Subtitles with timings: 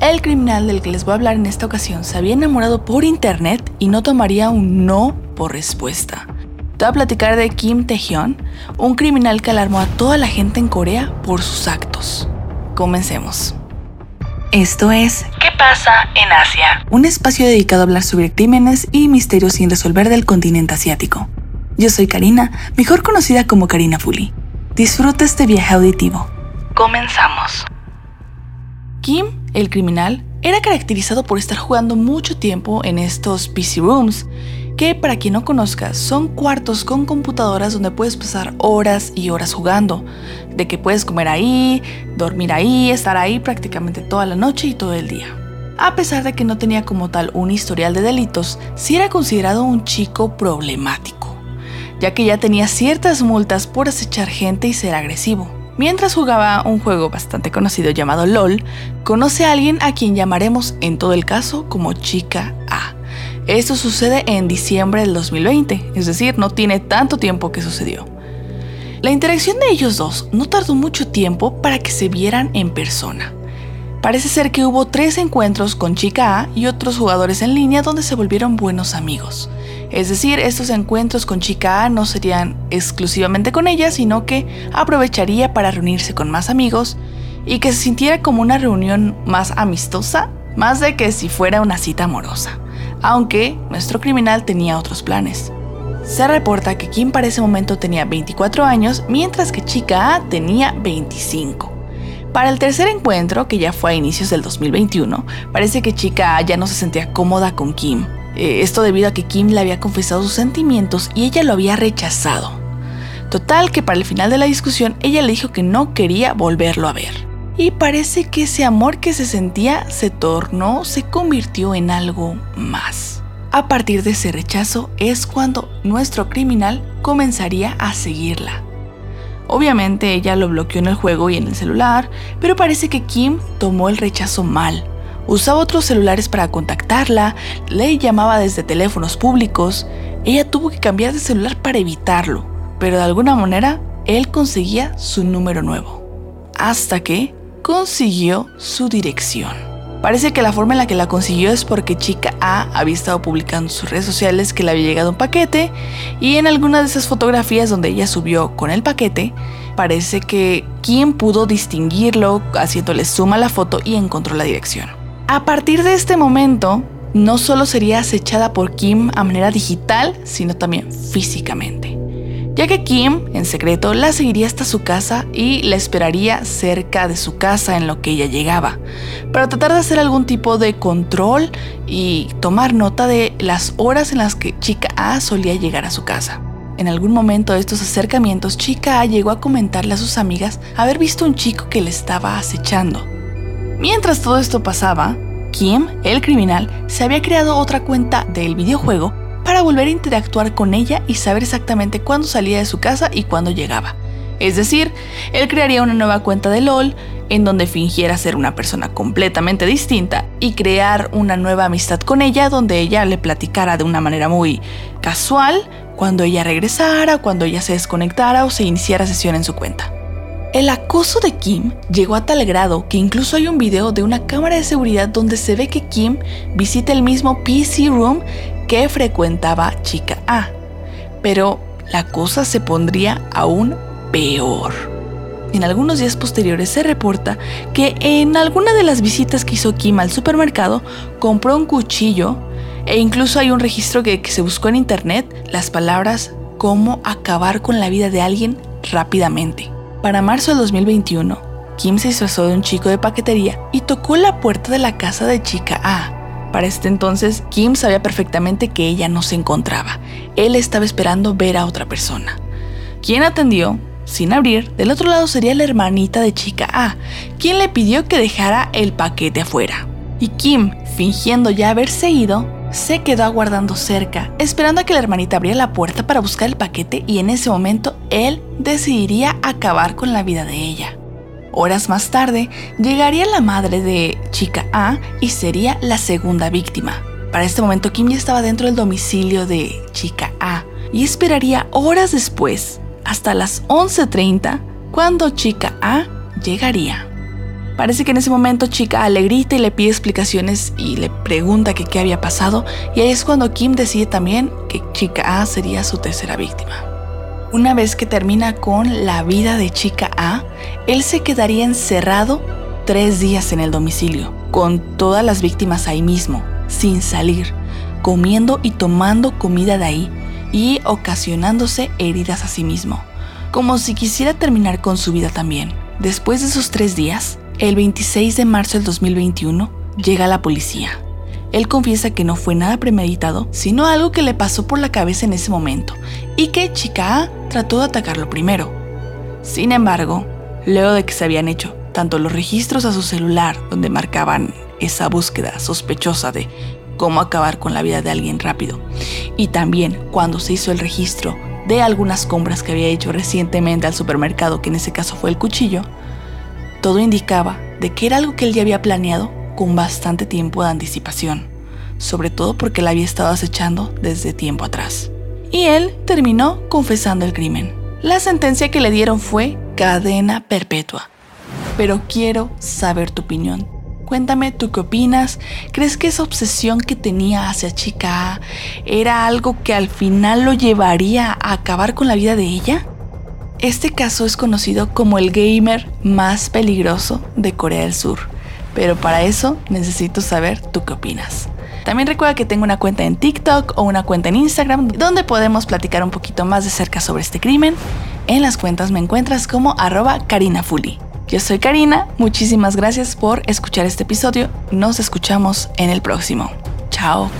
[0.00, 3.04] El criminal del que les voy a hablar en esta ocasión se había enamorado por
[3.04, 6.26] internet y no tomaría un no por respuesta.
[6.78, 8.38] Te voy a platicar de Kim Tae-hyun,
[8.78, 12.26] un criminal que alarmó a toda la gente en Corea por sus actos.
[12.74, 13.54] Comencemos.
[14.52, 16.86] Esto es ¿Qué pasa en Asia?
[16.90, 21.28] Un espacio dedicado a hablar sobre crímenes y misterios sin resolver del continente asiático.
[21.76, 24.32] Yo soy Karina, mejor conocida como Karina Fuli.
[24.74, 26.26] Disfruta este viaje auditivo.
[26.74, 27.66] Comenzamos.
[29.02, 34.26] Kim, el criminal, era caracterizado por estar jugando mucho tiempo en estos PC rooms,
[34.76, 39.52] que para quien no conozca son cuartos con computadoras donde puedes pasar horas y horas
[39.52, 40.04] jugando,
[40.54, 41.82] de que puedes comer ahí,
[42.16, 45.36] dormir ahí, estar ahí prácticamente toda la noche y todo el día.
[45.76, 49.64] A pesar de que no tenía como tal un historial de delitos, sí era considerado
[49.64, 51.36] un chico problemático,
[52.00, 55.59] ya que ya tenía ciertas multas por acechar gente y ser agresivo.
[55.80, 58.62] Mientras jugaba un juego bastante conocido llamado LOL,
[59.02, 62.92] conoce a alguien a quien llamaremos en todo el caso como Chica A
[63.46, 68.04] esto sucede en diciembre del 2020, es decir, no tiene tanto tiempo que sucedió.
[69.00, 73.32] La interacción de ellos dos no tardó mucho tiempo para que se vieran en persona.
[74.02, 78.02] Parece ser que hubo tres encuentros con chica A y otros jugadores en línea donde
[78.02, 79.50] se volvieron buenos amigos.
[79.90, 85.52] Es decir, estos encuentros con chica A no serían exclusivamente con ella, sino que aprovecharía
[85.52, 86.96] para reunirse con más amigos
[87.44, 91.78] y que se sintiera como una reunión más amistosa, más de que si fuera una
[91.78, 92.60] cita amorosa
[93.02, 95.52] aunque nuestro criminal tenía otros planes.
[96.04, 100.72] Se reporta que Kim para ese momento tenía 24 años, mientras que Chica A tenía
[100.72, 101.79] 25.
[102.32, 106.56] Para el tercer encuentro, que ya fue a inicios del 2021, parece que Chica ya
[106.56, 108.06] no se sentía cómoda con Kim.
[108.36, 111.76] Eh, esto debido a que Kim le había confesado sus sentimientos y ella lo había
[111.76, 112.52] rechazado.
[113.30, 116.88] Total que para el final de la discusión ella le dijo que no quería volverlo
[116.88, 121.90] a ver y parece que ese amor que se sentía se tornó, se convirtió en
[121.90, 123.22] algo más.
[123.52, 128.62] A partir de ese rechazo es cuando nuestro criminal comenzaría a seguirla.
[129.52, 132.08] Obviamente ella lo bloqueó en el juego y en el celular,
[132.40, 134.84] pero parece que Kim tomó el rechazo mal.
[135.26, 137.34] Usaba otros celulares para contactarla,
[137.68, 139.88] le llamaba desde teléfonos públicos,
[140.24, 142.46] ella tuvo que cambiar de celular para evitarlo,
[142.78, 146.00] pero de alguna manera él conseguía su número nuevo.
[146.56, 149.69] Hasta que consiguió su dirección.
[150.02, 153.20] Parece que la forma en la que la consiguió es porque chica A había estado
[153.20, 155.70] publicando en sus redes sociales que le había llegado un paquete
[156.20, 159.34] y en alguna de esas fotografías donde ella subió con el paquete,
[159.76, 164.88] parece que Kim pudo distinguirlo haciéndole suma a la foto y encontró la dirección.
[165.26, 170.54] A partir de este momento, no solo sería acechada por Kim a manera digital, sino
[170.56, 171.89] también físicamente
[172.60, 177.16] ya que Kim, en secreto, la seguiría hasta su casa y la esperaría cerca de
[177.16, 178.78] su casa en lo que ella llegaba,
[179.32, 181.50] para tratar de hacer algún tipo de control
[181.86, 186.04] y tomar nota de las horas en las que Chica A solía llegar a su
[186.04, 186.42] casa.
[186.76, 190.98] En algún momento de estos acercamientos, Chica A llegó a comentarle a sus amigas haber
[190.98, 193.06] visto un chico que le estaba acechando.
[193.78, 195.16] Mientras todo esto pasaba,
[195.50, 199.14] Kim, el criminal, se había creado otra cuenta del videojuego
[199.50, 203.24] para volver a interactuar con ella y saber exactamente cuándo salía de su casa y
[203.24, 203.96] cuándo llegaba.
[204.38, 204.92] Es decir,
[205.32, 206.94] él crearía una nueva cuenta de LOL
[207.30, 212.48] en donde fingiera ser una persona completamente distinta y crear una nueva amistad con ella
[212.48, 214.60] donde ella le platicara de una manera muy
[215.00, 219.92] casual cuando ella regresara, cuando ella se desconectara o se iniciara sesión en su cuenta.
[220.52, 224.26] El acoso de Kim llegó a tal grado que incluso hay un video de una
[224.26, 226.18] cámara de seguridad donde se ve que Kim
[226.56, 228.20] visita el mismo PC Room
[228.70, 230.48] que frecuentaba chica A.
[231.22, 231.58] Pero
[231.90, 233.74] la cosa se pondría aún
[234.12, 234.72] peor.
[235.52, 237.36] En algunos días posteriores se reporta
[237.74, 240.82] que en alguna de las visitas que hizo Kim al supermercado
[241.18, 242.36] compró un cuchillo
[242.86, 247.80] e incluso hay un registro que, se buscó en internet las palabras cómo acabar con
[247.80, 248.56] la vida de alguien
[248.92, 249.68] rápidamente.
[250.00, 251.40] Para marzo del 2021,
[251.76, 255.26] Kim se disfrazó de un chico de paquetería y tocó la puerta de la casa
[255.26, 256.19] de chica A
[256.52, 259.98] para este entonces, Kim sabía perfectamente que ella no se encontraba.
[260.36, 262.36] Él estaba esperando ver a otra persona.
[263.02, 266.96] Quien atendió, sin abrir, del otro lado sería la hermanita de chica A,
[267.38, 269.86] quien le pidió que dejara el paquete afuera.
[270.18, 275.36] Y Kim, fingiendo ya haberse ido, se quedó aguardando cerca, esperando a que la hermanita
[275.36, 280.12] abriera la puerta para buscar el paquete y en ese momento él decidiría acabar con
[280.12, 280.99] la vida de ella.
[281.52, 282.48] Horas más tarde,
[282.78, 287.02] llegaría la madre de chica A y sería la segunda víctima.
[287.32, 292.12] Para este momento, Kim ya estaba dentro del domicilio de chica A y esperaría horas
[292.12, 294.60] después, hasta las 11.30,
[294.90, 296.06] cuando chica A
[296.42, 297.06] llegaría.
[297.76, 301.08] Parece que en ese momento chica A le grita y le pide explicaciones y le
[301.08, 302.64] pregunta que qué había pasado
[302.94, 306.89] y ahí es cuando Kim decide también que chica A sería su tercera víctima.
[307.52, 310.44] Una vez que termina con la vida de chica A,
[310.86, 312.40] él se quedaría encerrado
[312.86, 317.52] tres días en el domicilio, con todas las víctimas ahí mismo, sin salir,
[318.02, 320.10] comiendo y tomando comida de ahí
[320.52, 323.02] y ocasionándose heridas a sí mismo,
[323.50, 325.72] como si quisiera terminar con su vida también.
[325.98, 331.00] Después de esos tres días, el 26 de marzo del 2021 llega la policía.
[331.52, 335.26] Él confiesa que no fue nada premeditado, sino algo que le pasó por la cabeza
[335.26, 335.94] en ese momento
[336.36, 338.72] y que chica trató de atacarlo primero.
[339.42, 340.26] Sin embargo,
[340.66, 345.08] luego de que se habían hecho tanto los registros a su celular donde marcaban esa
[345.08, 346.48] búsqueda sospechosa de
[346.96, 348.78] cómo acabar con la vida de alguien rápido,
[349.36, 351.36] y también cuando se hizo el registro
[351.66, 355.38] de algunas compras que había hecho recientemente al supermercado, que en ese caso fue el
[355.38, 355.82] cuchillo,
[356.82, 360.70] todo indicaba de que era algo que él ya había planeado con bastante tiempo de
[360.70, 361.46] anticipación,
[361.98, 365.10] sobre todo porque la había estado acechando desde tiempo atrás.
[365.52, 367.74] Y él terminó confesando el crimen.
[368.00, 371.10] La sentencia que le dieron fue cadena perpetua.
[371.76, 373.68] Pero quiero saber tu opinión.
[374.06, 375.38] Cuéntame tú qué opinas.
[375.72, 378.40] ¿Crees que esa obsesión que tenía hacia chica
[378.86, 382.86] era algo que al final lo llevaría a acabar con la vida de ella?
[383.58, 388.20] Este caso es conocido como el gamer más peligroso de Corea del Sur,
[388.74, 391.48] pero para eso necesito saber tú qué opinas.
[391.84, 395.66] También recuerda que tengo una cuenta en TikTok o una cuenta en Instagram donde podemos
[395.66, 397.74] platicar un poquito más de cerca sobre este crimen.
[398.26, 400.98] En las cuentas me encuentras como arroba karinafuli.
[401.26, 404.48] Yo soy Karina, muchísimas gracias por escuchar este episodio.
[404.72, 406.50] Nos escuchamos en el próximo.
[406.90, 407.30] Chao.